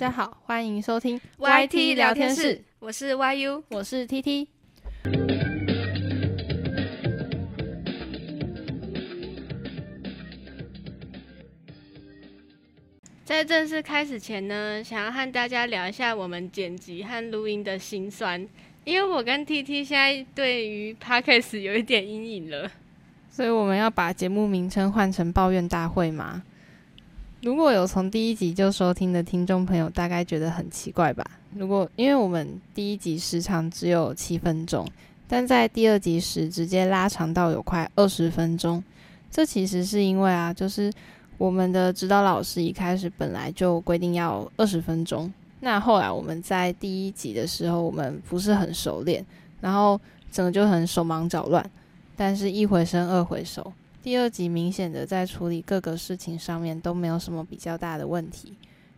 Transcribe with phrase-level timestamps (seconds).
[0.00, 4.46] 家好，欢迎收听 YT 聊天室，我是 YU，我是 TT。
[13.26, 18.48] 在正式开始前呢，想要和大家聊一下我们剪辑和录音的辛酸，
[18.84, 22.70] 因为我跟 TT 现在对于 Podcast 有一点阴影了，
[23.28, 26.42] 所以我们要把节目名称换成抱怨大会吗？
[27.42, 31.24] 如果有从第一集就收听的听众朋友，大概觉得很奇怪吧？
[31.56, 34.86] 如果因为我们第一集时长只有七分钟，
[35.26, 38.84] 但在第二集时直接拉长到有快二十分钟，
[39.30, 40.92] 这其实是因为啊，就是
[41.38, 49.24] 我们的指导老师一开始本来就规定要二十分钟，那后来我们在第一集的时候，我们不是很熟练，
[49.62, 49.98] 然后
[50.30, 51.64] 整个就很手忙脚乱，
[52.14, 53.72] 但是一回生二回熟。
[54.02, 58.54] 第二集明显的在处理各个事情上面都没有什么比较大的问题，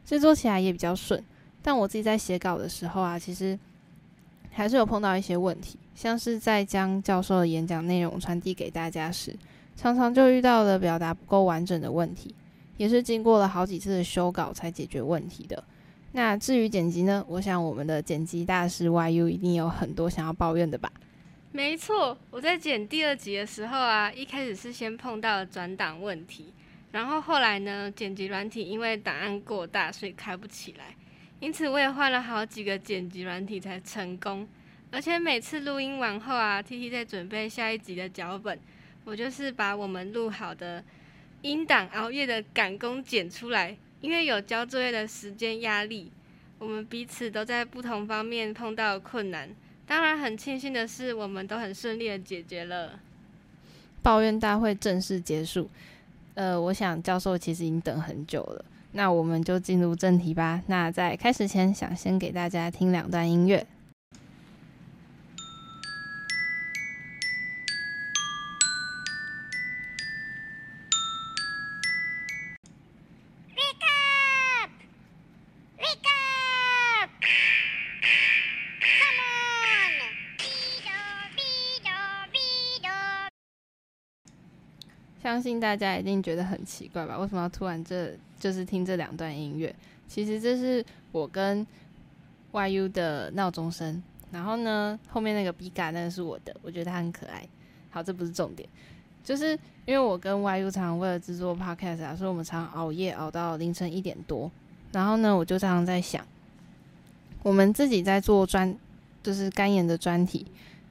[0.06, 1.22] 制作起来也比较顺。
[1.60, 3.58] 但我自己在写稿的时候啊，其实
[4.52, 9.34] 还是有碰到一些问题，像是在将教授的演讲内容传递给大家时，
[9.74, 12.32] 常常就遇到了表达不够完整的问题，
[12.76, 15.64] 也是经过了好几次的修稿才解决问题的。
[16.12, 20.92] 那至于剪辑呢，我想我们的剪辑大师 YU 一定有很多想要抱怨的吧。
[21.54, 26.50] 没错，我在剪第二集的时候啊，一开始是先碰到了转档问题，
[26.92, 30.96] 然后后来呢，剪辑软体因为档案过大，所以开不起来，
[31.40, 34.48] 因此我也换了好几个剪辑软体才成功。
[34.90, 38.58] 而且每次录音完后啊，T T 在准备下一集的脚本，
[39.04, 40.82] 我就是把我们录好的
[41.42, 46.10] 音档熬夜的赶工剪出来，因为有交作业的时间压力，
[46.58, 49.54] 我们彼此都在不同方面碰到困难。
[49.92, 52.98] 当然，很庆幸的是，我们都很顺利的解决了。
[54.00, 55.68] 抱怨大会正式结束。
[56.32, 58.64] 呃，我想教授其实已经等很久了。
[58.92, 60.62] 那我们就进入正题吧。
[60.68, 63.66] 那在开始前，想先给大家听两段音乐。
[85.22, 87.16] 相信大家一定觉得很奇怪吧？
[87.20, 89.74] 为什么要突然这就是听这两段音乐？
[90.08, 91.66] 其实这是我跟
[92.52, 94.02] YU 的闹钟声。
[94.32, 97.46] 然后呢，后面那个 B 嘎那个是我的，我觉得它很可爱。
[97.90, 98.66] 好，这不是重点，
[99.22, 99.52] 就是
[99.84, 104.50] 因为我跟 YU 常常为了制作 Podcast 啊，所以我们常熬夜熬到凌晨一点多。
[104.90, 106.26] 然后呢，我就常常在想，
[107.42, 108.74] 我们自己在做专
[109.22, 110.46] 就是干眼的专题，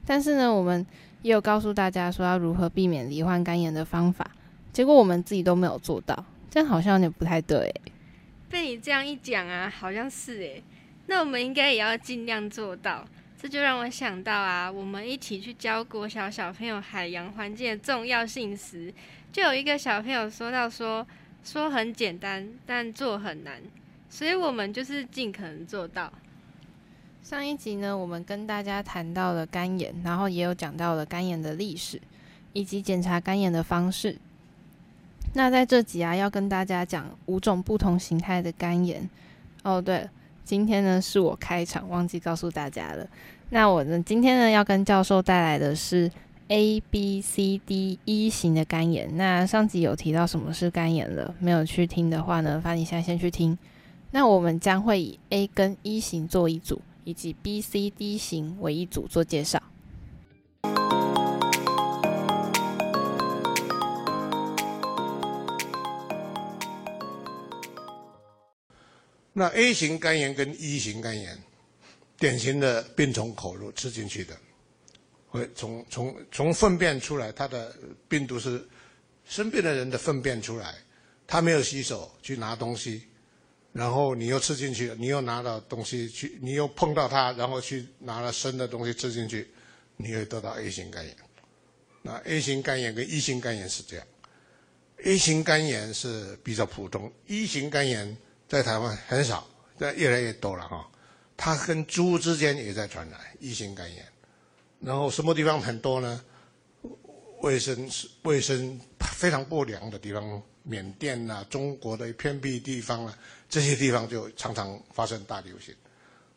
[0.06, 0.86] 但是呢，我们
[1.22, 4.30] 也有告诉大家说要如何避免罹患肝炎的方法，
[4.72, 7.72] 结果我们自己都没有做到，这样好像有点不太对。
[8.50, 10.62] 被你这样一讲啊，好像是诶。
[11.06, 13.06] 那我们应该也要尽量做到。
[13.40, 18.94] 这就让我想到啊，我们一起去教国小小朋友海洋环境的重要性时，
[19.32, 21.04] 就有一个小朋友说到说
[21.42, 23.60] 说很简单，但做很难，
[24.08, 26.12] 所以我们就是尽可能做到。
[27.22, 32.00] 上一集呢，我们跟大家谈到了肝炎，然后也有讲到了肝炎的历史
[32.52, 34.18] 以及检查肝炎的方式。
[35.34, 39.08] 那在这集啊，要跟大家讲五种不同形态的肝炎。
[39.62, 40.06] 哦，对，
[40.44, 43.06] 今天呢是我开场，忘记告诉大家了。
[43.50, 46.10] 那我呢，今天呢要跟教授带来的是
[46.48, 49.16] A、B、C、D 一型的肝炎。
[49.16, 53.56] 那上集有提到什么是肝炎了，没有去听的话呢，发你现在先去听。
[54.10, 56.82] 那我们将会以 A 跟一型做一组。
[57.04, 59.62] 以及 B、C、D 型为一组做介绍。
[69.34, 71.36] 那 A 型肝炎跟 E 型肝炎，
[72.18, 74.36] 典型的病从口入吃进去的，
[75.26, 77.74] 会从从从粪便出来，它的
[78.08, 78.62] 病毒是
[79.24, 80.74] 生病的人的粪便出来，
[81.26, 83.04] 他没有洗手去拿东西。
[83.72, 89.48] 然后你又吃进去，你又拿到东西去，你又碰到它，然后去拿了生的东西吃进去，
[89.96, 91.16] 你会得到 A 型肝炎。
[92.02, 94.06] 那 A 型肝炎跟 E 型肝炎是这样
[95.04, 98.14] ，A 型肝炎是比较普通，E 型肝炎
[98.48, 99.48] 在台湾很少，
[99.78, 100.86] 但越来越多了哈。
[101.36, 104.06] 它跟猪之间也在传染 E 型肝炎，
[104.80, 106.22] 然后什么地方很多呢？
[107.40, 110.42] 卫生是卫生非常不良的地方。
[110.62, 113.18] 缅甸呐，中国的偏僻地方啊，
[113.48, 115.74] 这些地方就常常发生大流行。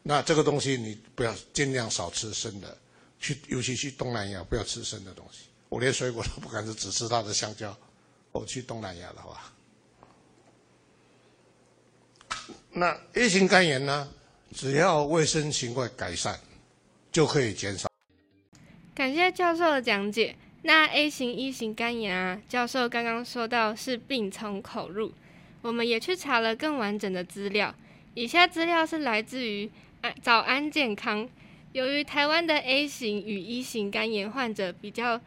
[0.01, 2.77] 那这个东西你不要尽量少吃生的，
[3.19, 5.45] 去尤其去东南亚不要吃生的东西。
[5.69, 7.75] 我连水果都不敢吃，只吃它的香蕉。
[8.31, 9.53] 我去东南亚的话，
[12.71, 14.11] 那 A 型肝炎呢，
[14.53, 16.39] 只要卫生情况改善，
[17.11, 17.89] 就可以减少。
[18.93, 20.35] 感谢教授的讲解。
[20.67, 25.13] 那 A 型、一型肝炎啊，教授刚刚说到是病从口入，
[25.61, 27.75] 我们也去查了更完整的资料。
[28.15, 29.69] 以下资料是来自于
[30.01, 31.29] 安早安健康。
[31.71, 35.21] 由于台湾的 A 型与一型肝炎患者比较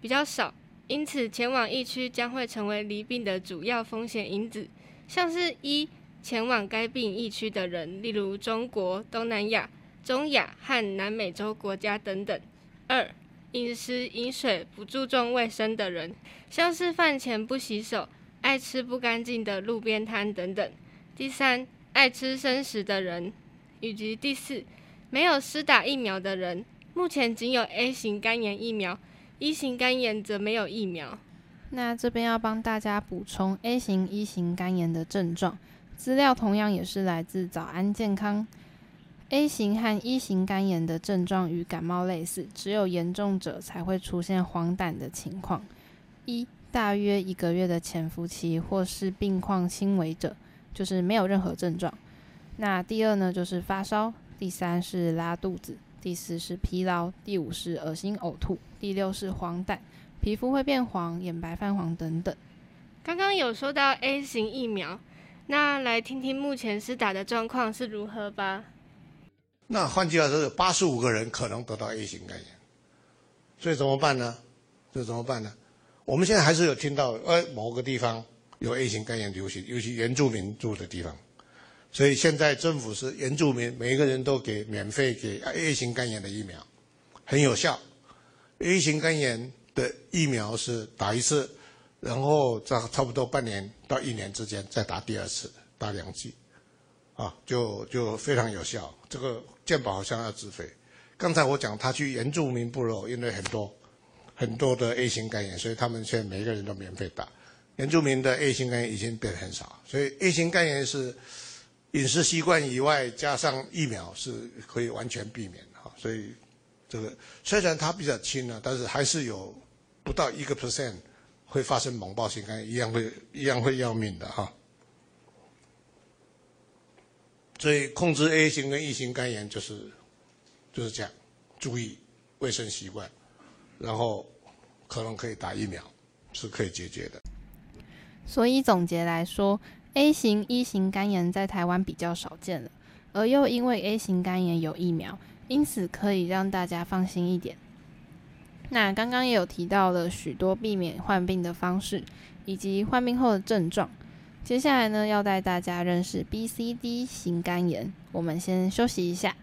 [0.00, 0.54] 比较少，
[0.86, 4.68] 因此前往疫区将会成为离病的主要风险因子。
[5.08, 5.88] 像是一
[6.22, 9.68] 前往该病疫区的人，例如中国、东南亚、
[10.04, 12.38] 中亚和南美洲国家等等；
[12.86, 13.10] 二
[13.54, 16.12] 饮食饮水不注重卫生的人，
[16.50, 18.08] 像是饭前不洗手、
[18.40, 20.70] 爱吃不干净的路边摊等等；
[21.16, 23.32] 第三，爱吃生食的人，
[23.78, 24.64] 以及第四，
[25.08, 26.64] 没有施打疫苗的人。
[26.94, 28.98] 目前仅有 A 型肝炎疫苗
[29.38, 31.16] ，E 型肝炎则没有疫苗。
[31.70, 35.56] 那这边要帮大家补充 A 型、E 型肝炎的症状，
[35.94, 38.44] 资料同样也是来自早安健康。
[39.30, 45.64] A 型和 E 型肝炎的症状与感冒类似，只有严重者才会出现黄疸的情况。
[46.26, 50.36] 一大约一个月的潜伏期，或是病况轻微者，
[50.72, 51.92] 就是没有任何症状。
[52.58, 59.78] 那第二呢，就是发烧；第三是拉肚子；第四是疲劳；第五是恶心呕吐；第六是黄疸，
[60.20, 62.34] 皮肤会变黄、眼白泛黄等等。
[63.02, 65.00] 刚刚有说到 A 型疫苗，
[65.48, 68.64] 那来听听目前施打的状况是如何吧。
[69.66, 72.46] 那换句话说，有八十五个人可能得到 A 型肝炎，
[73.58, 74.36] 所以怎么办呢？
[74.92, 75.52] 这怎么办呢？
[76.04, 78.22] 我们现在还是有听到，呃，某个地方
[78.58, 81.16] 有 A 型肝炎流行，尤其原住民住的地方，
[81.90, 86.64] 所以现在政府是原住民每一个人都给免费给 A 型肝炎的疫苗，
[87.24, 87.80] 很有效。
[88.58, 91.50] A 型肝炎的疫苗是打一次，
[92.00, 96.34] 然后在差不多半年到一年之间再打第二次，打两剂。
[97.14, 98.92] 啊，就就非常有效。
[99.08, 100.68] 这个健保好像要自费。
[101.16, 103.72] 刚才我讲他去原住民部落，因为很多
[104.34, 107.28] 很多的 A 型肝炎，所以他们现在每一个人都免费打。
[107.76, 111.14] 原住民的 A 型肝炎已经变得很少，所以 A 型肝炎是
[111.92, 114.32] 饮食习惯以外加上疫苗是
[114.66, 115.94] 可以完全避免的哈。
[115.96, 116.32] 所以
[116.88, 119.54] 这个虽然它比较轻呢，但是还是有
[120.02, 120.94] 不到一个 percent
[121.46, 124.52] 会发生猛暴性肝炎，一样会一样会要命的哈。
[127.64, 129.90] 所以控制 A 型跟 E 型肝炎就是
[130.70, 131.10] 就是这样，
[131.58, 131.96] 注意
[132.40, 133.10] 卫生习惯，
[133.78, 134.26] 然后
[134.86, 135.82] 可能可以打疫苗，
[136.34, 137.22] 是可以解决的。
[138.26, 139.58] 所以总结来说
[139.94, 142.70] ，A 型、E 型肝炎在台湾比较少见了，
[143.14, 145.18] 而又因为 A 型肝炎有疫苗，
[145.48, 147.56] 因此可以让大家放心一点。
[148.68, 152.04] 那刚刚也有提到了许多避免患病的方式，
[152.44, 153.88] 以及患病后的症状。
[154.44, 157.90] 接下来呢，要带大家认识 B、C、D 型肝炎。
[158.12, 159.34] 我们先休息一下。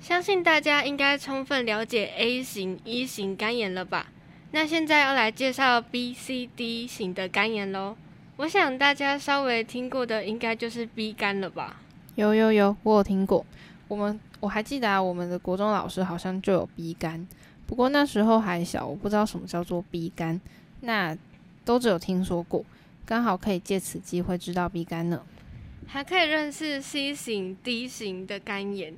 [0.00, 4.06] 相信大家应该充分了解 A 型、E 型肝炎了吧？
[4.52, 7.96] 那现在要来介绍 B、C、D 型的肝炎喽。
[8.36, 11.80] 我想大家稍微听过的，应该就是 B 肝了吧？
[12.14, 13.44] 有有有，我有听过。
[13.88, 17.28] 我们我还记得啊，我们的国中老师好像就有 B 肝，
[17.64, 20.40] 不过那时候还小，我不知道什么叫做 B 肝，
[20.80, 21.16] 那
[21.64, 22.64] 都只有听说过，
[23.06, 25.24] 刚好可以借此机会知道 B 肝呢，
[25.86, 28.96] 还可以认识 C 型、D 型的肝炎。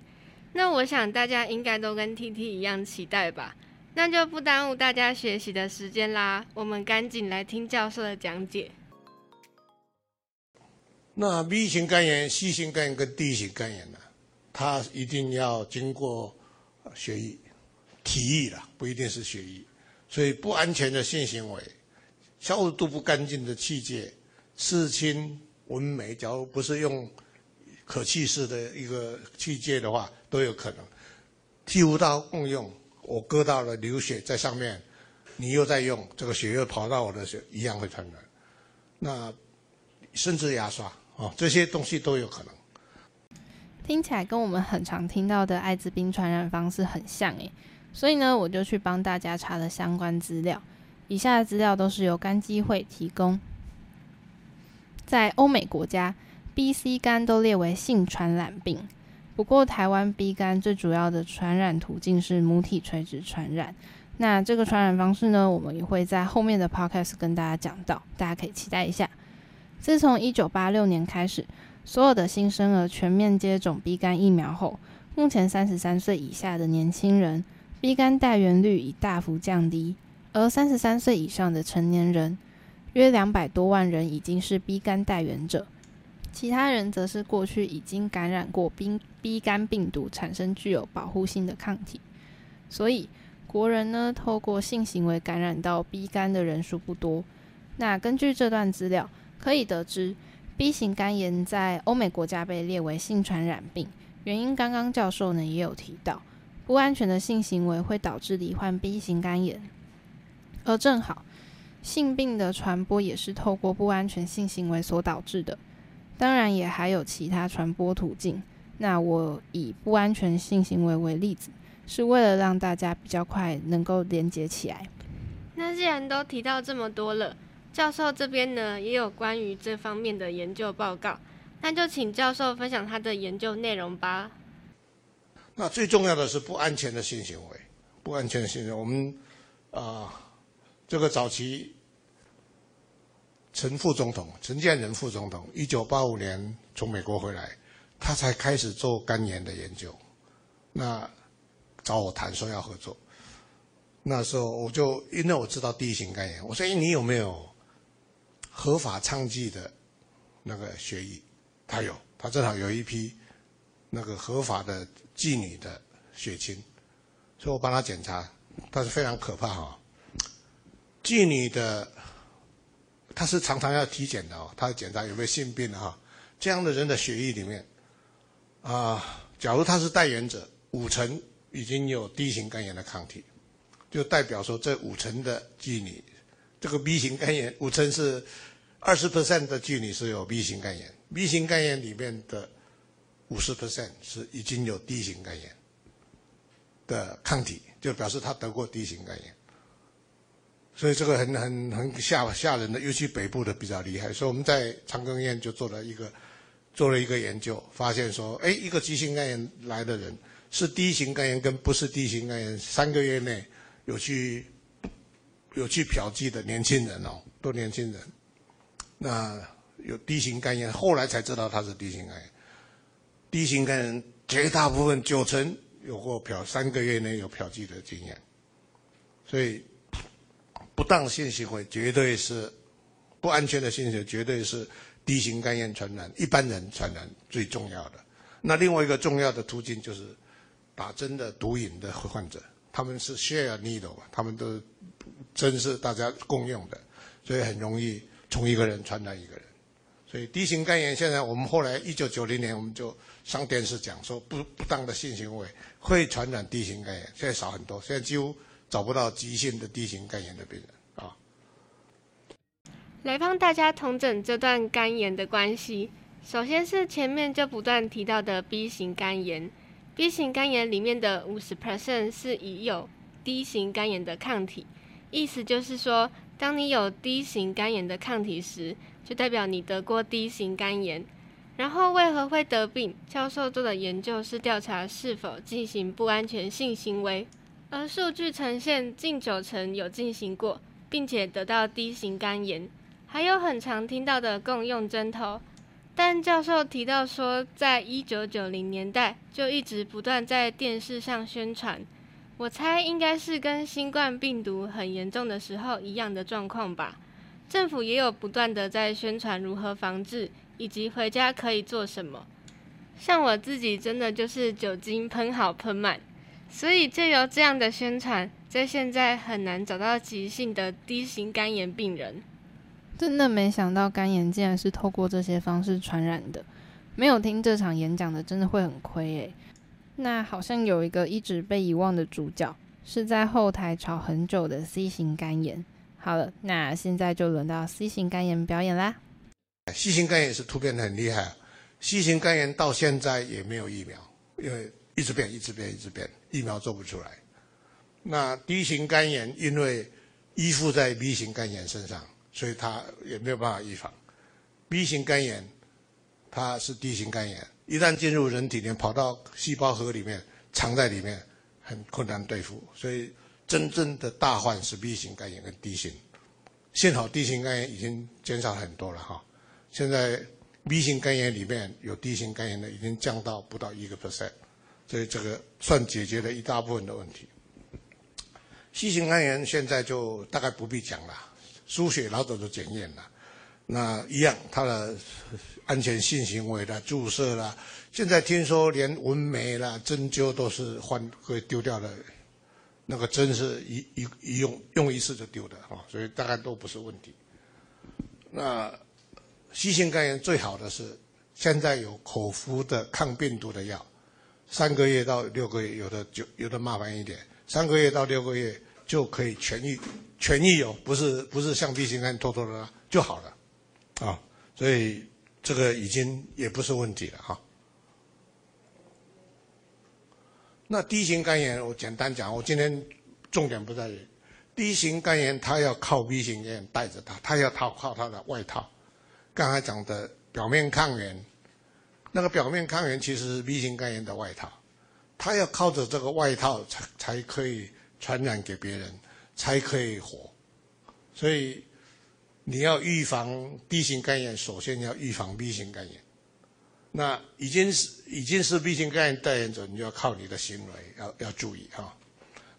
[0.54, 3.54] 那我想大家应该都跟 T T 一样期待吧？
[3.92, 8.70] 那就不耽误大家学习的时间啦，我们赶紧来听教授的讲解。
[11.12, 13.98] 那 B 型肝炎、C 型肝炎跟 D 型肝炎呢？
[14.54, 16.32] 它一定要经过
[16.94, 17.36] 血液、
[18.04, 19.60] 体液了，不一定是血液。
[20.08, 21.60] 所以不安全的性行为、
[22.38, 24.08] 消毒不干净的器械、
[24.56, 27.10] 视亲、纹眉，假如不是用
[27.84, 30.86] 可气式的一个器械的话，都有可能。
[31.66, 34.80] 剃胡刀共用，我割到了流血在上面，
[35.36, 38.24] 你又在用，这个血又跑到我的血，一样会传染。
[39.00, 39.34] 那
[40.12, 42.54] 甚至牙刷啊，这些东西都有可能。
[43.86, 47.52] 听起来跟我们很常听到的艾滋病传染方式很像诶，
[47.92, 50.60] 所以呢，我就去帮大家查了相关资料。
[51.08, 53.38] 以下的资料都是由肝基会提供。
[55.04, 56.14] 在欧美国家
[56.54, 58.88] ，B、C 肝都列为性传染病，
[59.36, 63.74] 不过台湾 B 肝最主要的传染途径是母体垂直传染。
[64.16, 69.10] 那这个传染方式呢，我们也会在后面的 podcast 跟大家讲到，大家可以期待一下。
[69.78, 71.44] 自从一九八六年开始。
[71.84, 74.78] 所有的新生儿全面接种 B 肝疫苗后，
[75.14, 77.44] 目前三十三岁以下的年轻人
[77.80, 79.94] B 肝带源率已大幅降低。
[80.32, 82.36] 而三十三岁以上的成年人
[82.94, 85.66] 约两百多万人已经是 B 肝带源者，
[86.32, 92.00] 其他人则是过去已经感染过 B B 肝病毒，产生具有保护性的抗体。
[92.68, 93.08] 所以
[93.46, 97.22] 国人呢，透过性行为感染到 B 肝的人数不多。
[97.76, 100.16] 那根据这段资料，可以得知
[100.56, 103.88] B 型肝炎在欧美国家被列为性传染病，
[104.22, 106.22] 原因刚刚教授呢也有提到，
[106.64, 109.60] 不安全的性行为会导致罹患 B 型肝炎。
[110.64, 111.24] 而正好，
[111.82, 115.58] 性病的传播也是透过不安全性行为所导致的，
[116.16, 118.40] 当然也还有其他传播途径。
[118.78, 121.50] 那我以不安全性行为为例子，
[121.86, 124.88] 是为了让大家比较快能够连接起来。
[125.56, 127.36] 那既然都提到这么多了，
[127.74, 131.18] 教授这边呢也有关于这方面的研究报告，
[131.60, 134.30] 那就请教授分享他的研究内容吧。
[135.56, 137.60] 那最重要的是不安全的性行为，
[138.02, 139.18] 不安全的性行为，我们
[139.72, 140.20] 啊。
[140.86, 141.74] 这个早期，
[143.54, 147.50] 陈副总统陈建仁副总统，一九八五年从美国回来，
[147.98, 149.92] 他才开始做肝炎的研究，
[150.74, 151.08] 那
[151.82, 152.94] 找我谈说要合作。
[154.02, 157.48] 那时候我就因为我知道第一型肝炎，我说：“哎，你有没有
[158.56, 159.70] 合法娼妓的
[160.44, 161.20] 那个血液？”
[161.66, 163.12] 他有，他正好有一批
[163.90, 165.80] 那个合法的妓女的
[166.14, 166.54] 血清，
[167.38, 168.30] 所以我帮他检查，
[168.70, 169.78] 但是非常可怕哈。
[171.02, 171.90] 妓女的，
[173.14, 175.98] 他是常常要体检的哦，她检查有没有性病哈。
[176.38, 177.66] 这样的人的血液里面，
[178.62, 181.20] 啊，假如他是带源者，五成
[181.50, 183.24] 已经有 D 型肝炎的抗体，
[183.90, 186.04] 就代表说这五成的妓女，
[186.64, 188.24] 这个 B 型肝炎五成是
[188.80, 192.48] 二十 percent 的妓女是有 B 型肝炎，B 型肝炎里面的
[193.28, 195.54] 五十 percent 是已经有 D 型肝炎
[196.86, 199.34] 的抗体，就表示他得过 D 型肝炎。
[200.74, 204.10] 所以这个很很很吓吓人的，尤其北部的比较厉害。
[204.10, 206.10] 所以我们在长庚医院就做了一个
[206.72, 210.16] 做了一个研究，发现说，哎，一个急性肝炎来的人
[210.50, 213.44] 是第一型肝炎跟不是第一型肝炎，三个月内
[213.84, 214.46] 有去
[215.54, 218.00] 有去嫖妓的年轻人哦，都年轻人。
[218.98, 219.40] 那
[219.78, 222.30] 有第一型肝炎，后来才知道他是第一型肝炎。
[223.30, 228.20] 第一型肝炎绝大部分九成有过嫖，三个月内有嫖妓的经验，
[229.26, 229.64] 所以。
[230.76, 232.52] 不当性行为绝对是
[233.20, 234.68] 不安全的性行为，绝对是
[235.04, 238.04] D 型肝炎传染一般人传染最重要的。
[238.40, 240.04] 那另外一个重要的途径就是
[240.74, 242.42] 打针的毒瘾的患者，
[242.72, 244.60] 他们是 share needle，他们都
[245.34, 246.80] 真是大家共用的，
[247.24, 249.42] 所以很容易从一个人传染一个人。
[250.06, 258.34] 所以 D 型肝炎现在我们后来一九九零年我们就上电视讲说不不当的性行为会传染 D 型肝炎，现在少很多，现在几乎。
[258.70, 261.14] 找不到急性的 D 型肝炎的病人啊。
[263.04, 265.90] 来帮大家统整这段肝炎的关系。
[266.26, 269.48] 首先是前面就不断提到的 B 型肝炎
[269.94, 272.88] ，B 型肝炎里面的五十 percent 是已有
[273.22, 274.66] D 型肝炎的抗体，
[275.14, 281.04] 意思就是说，当你有 D 型肝炎的抗体时，就代表你得过 D 型肝炎。
[281.56, 282.92] 然后为何会得病？
[283.08, 287.28] 教授做的研究是调查是否进行不安全性行为。
[287.70, 292.68] 而数据呈现，近九成有进行过，并且得到 D 型肝炎，
[293.06, 295.40] 还有很常听到的共用针头。
[295.94, 301.80] 但教授提到说，在一九九零年代就一直不断在电视上宣传，
[302.44, 306.98] 我猜应该是跟新冠病毒很严重的时候一样的状况吧。
[307.48, 312.26] 政府也有不断的在宣传如何防治，以及回家可以做什么。
[312.98, 315.98] 像我自己真的就是酒精喷好喷满。
[316.50, 322.22] 所以，就由这样的宣传，在现在很难找到急性的低型肝炎病人。
[322.98, 326.44] 真的没想到肝炎竟然是透过这些方式传染的。
[326.94, 329.32] 没有听这场演讲的，真的会很亏诶。
[329.96, 335.64] 那好像有一个一直被遗忘的主角，是在后台吵很久的 C 型肝炎。
[335.96, 338.96] 好了，那现在就轮到 C 型肝炎表演啦。
[339.72, 341.32] C 型肝炎是突变的很厉害
[341.80, 343.98] ，C 型肝炎到现在也没有疫苗，
[344.38, 344.70] 因为。
[344.96, 347.10] 一直变，一直变，一直变，疫苗做不出来。
[348.04, 349.90] 那 D 型肝炎因为
[350.36, 352.00] 依附在 B 型肝炎身上，
[352.32, 353.92] 所以它也没有办法预防。
[354.68, 355.44] B 型肝炎
[356.34, 360.20] 它是 D 型肝炎，一旦进入人体里面，跑到细胞核里面，
[360.52, 361.22] 藏在里面，
[361.62, 362.60] 很困难对付。
[362.74, 363.12] 所以
[363.46, 365.92] 真正的大患是 B 型肝炎跟 D 型。
[366.72, 369.22] 幸好 D 型肝炎已经减少很多了哈。
[369.70, 370.20] 现在
[370.68, 374.32] B 型肝炎里面有 D 型肝炎的，已经降到不到一个 percent。
[374.88, 377.28] 所以这个算解决了一大部分的问题。
[378.72, 381.14] ，C 型肝炎现在就大概不必讲了，
[381.64, 383.08] 输血老早就检验了，
[383.66, 384.94] 那一样它的
[385.66, 387.56] 安全性行为啦、注射啦，
[387.92, 391.90] 现在听说连纹眉啦、针灸都是换会丢掉的，
[392.84, 397.14] 那个针是一一一用用一次就丢的啊，所以大概都不是问题。
[398.30, 398.70] 那
[399.52, 400.98] C 型肝炎最好的是
[401.34, 403.84] 现在有口服的抗病毒的药，
[404.50, 409.80] 三个月到六个月，有的就有的麻烦一点，三个月到六个月就可以痊愈，
[410.20, 413.34] 痊愈哦，不是不是像 B 型肝炎拖拖拉就好了，
[414.00, 414.18] 啊，
[414.54, 415.04] 所以
[415.42, 417.40] 这个已经也不是问题了哈。
[420.66, 422.84] 那 D 型肝炎我简单讲，我今天
[423.30, 424.08] 重点不在于
[424.54, 428.68] D 型肝炎，它要靠 B 型肝炎带着它，它要靠靠它的外套。
[429.34, 431.24] 刚才讲的表面抗原，
[432.12, 434.50] 那个表面抗原其实是 B 型肝炎的外套，
[435.18, 437.70] 它要靠着这个外套才才可以
[438.00, 438.92] 传染给别人，
[439.36, 440.32] 才可以活。
[441.12, 441.64] 所以
[442.44, 446.00] 你要预防 B 型肝炎，首先要预防 B 型肝炎。
[446.92, 451.96] 那已经是已经是 B 型肝炎代言者，你就要靠你的行为要要注意哈。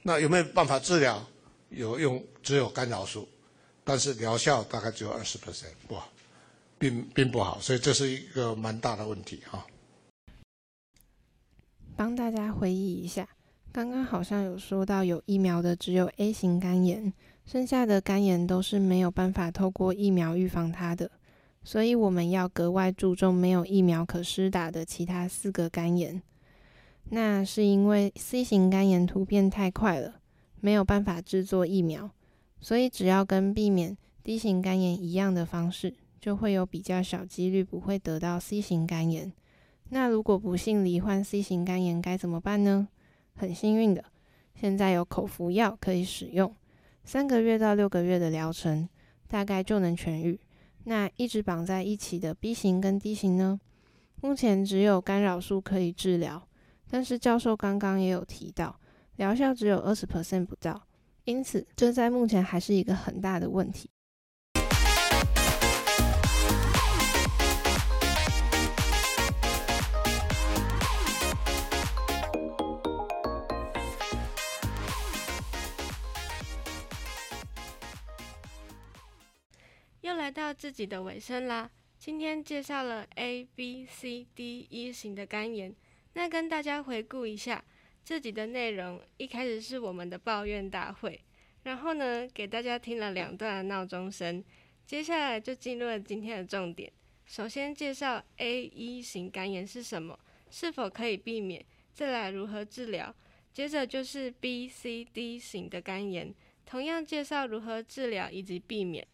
[0.01, 1.25] 那有没有办法治疗？
[1.69, 3.27] 有用，只有干扰素，
[3.83, 6.09] 但是疗效大概只有二十 percent，不好。
[6.77, 9.65] 并并不好，所以这是一个蛮大的问题哈。
[11.95, 13.27] 帮大家回忆一下，
[13.71, 17.13] 刚刚好像有说到有疫苗的只有 A 型肝炎，
[17.45, 21.11] 剩下的肝炎都是没有办法透过疫苗预防它的，
[21.63, 26.21] 所以我们要格外注重没有疫苗可施打的其他四个肝炎。
[27.09, 30.15] 那是因为 C 型肝炎突变太快了，
[30.59, 32.09] 没有办法制作疫苗，
[32.59, 35.93] 所以只要跟避免 D 型肝炎一样的方式。
[36.17, 39.31] 就会有比较小几率不会得到 C 型肝炎。
[39.89, 42.87] 那如果不幸罹患 C 型肝炎该怎么办呢？
[43.35, 44.03] 很幸运的，
[44.59, 46.51] 现在有口服药可以使用，
[47.05, 48.89] 三个月到六个月的疗程，
[49.27, 50.39] 大概就能痊愈。
[50.85, 53.59] 那一直绑在一起的 B 型跟 D 型呢？
[54.21, 56.47] 目前只有干扰素可以治疗，
[56.89, 58.79] 但是教授刚刚也有提到，
[59.17, 60.81] 疗效只有二十 percent 不到，
[61.25, 63.87] 因此这在目前还是一个很大的问题。
[80.25, 85.71] 来到自己的尾声啦，今天介绍了 A、B、C、D、E 型的肝炎。
[86.13, 87.63] 那跟大家回顾一下
[88.03, 91.21] 自己的内容，一开始是我们的抱怨大会，
[91.61, 94.43] 然后呢给大家听了两段闹钟声，
[94.87, 96.91] 接下来就进入了今天的重点。
[97.27, 103.15] 首先介绍 A、E 型肝炎是什么，是否可以避免，再来如何治疗。
[103.53, 106.33] 接着就是 B、C、D 型的肝炎，
[106.65, 109.07] 同样介绍如何治疗以及避免。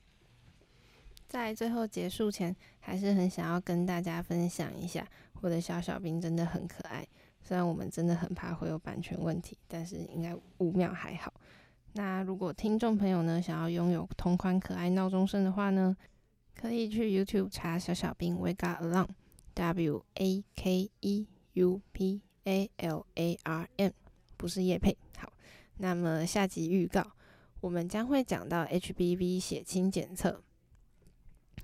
[1.32, 5.08] 在最后结束前，还是很想要跟大家分享一下，
[5.40, 7.08] 我的小小兵真的很可爱。
[7.42, 11.34] 虽然我们真的很怕会有版权问题，但是应该五秒还好。
[11.94, 15.96] 那如果听众朋友呢想要拥有同款可爱闹钟声的话呢，
[16.54, 23.92] 可以去 YouTube 查小小兵 Wake Up Alarm，W A K E U P A L A R M，
[24.36, 24.98] 不是叶配。
[25.18, 25.32] 好，
[25.78, 27.10] 那么下集预告，
[27.62, 30.44] 我们将会讲到 HBV 血清检测。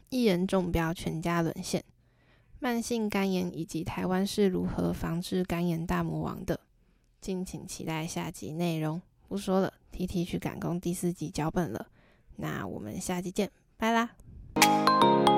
[0.09, 1.83] 一人中标，全家沦陷。
[2.59, 6.59] 慢性肝炎以及台湾是如何防治肝炎大魔王的，
[7.21, 9.01] 敬请期待下集内容。
[9.27, 11.87] 不说了，T T 去赶工第四集脚本了。
[12.37, 15.36] 那我们下集见，拜啦。